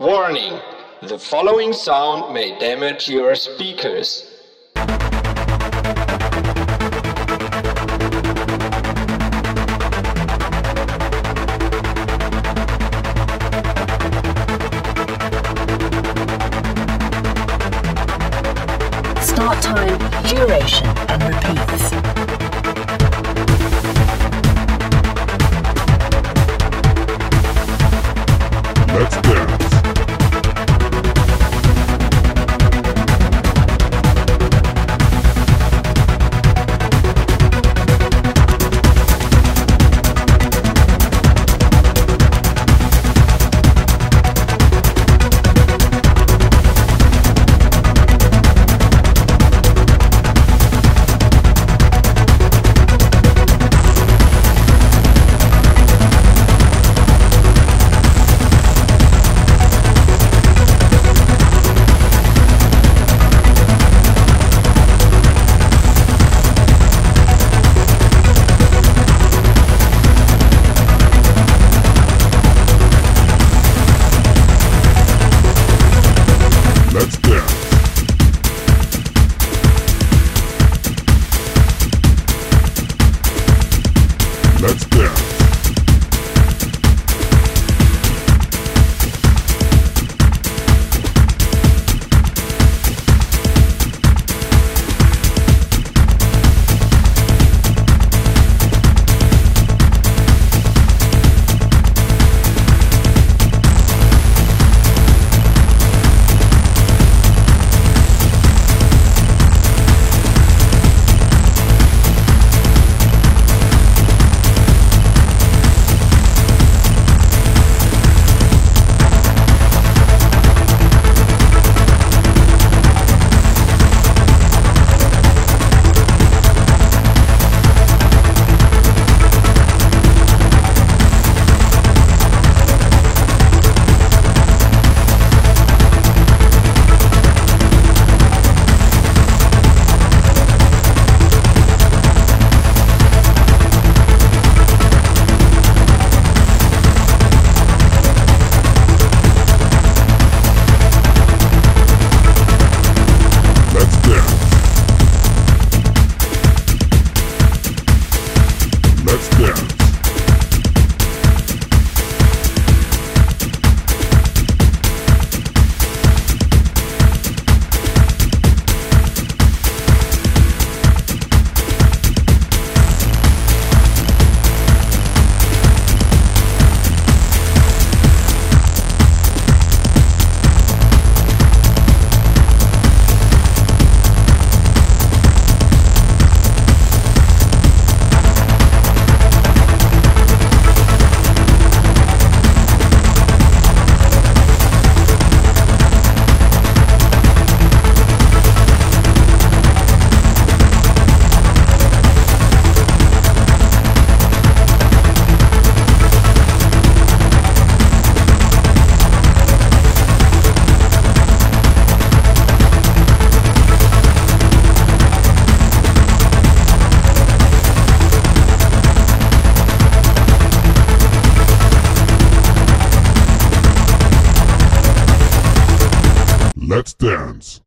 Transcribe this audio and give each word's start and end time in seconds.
Warning! 0.00 0.60
The 1.02 1.20
following 1.20 1.72
sound 1.72 2.34
may 2.34 2.58
damage 2.58 3.08
your 3.08 3.36
speakers. 3.36 4.28
Start 19.22 19.62
time, 19.62 19.96
duration, 20.26 20.88
and 21.08 21.22
repeats. 21.22 21.92
Let's 28.92 29.22
dance. 29.22 29.63
Let's 159.24 159.63
Let's 226.84 226.92
dance. 226.92 227.63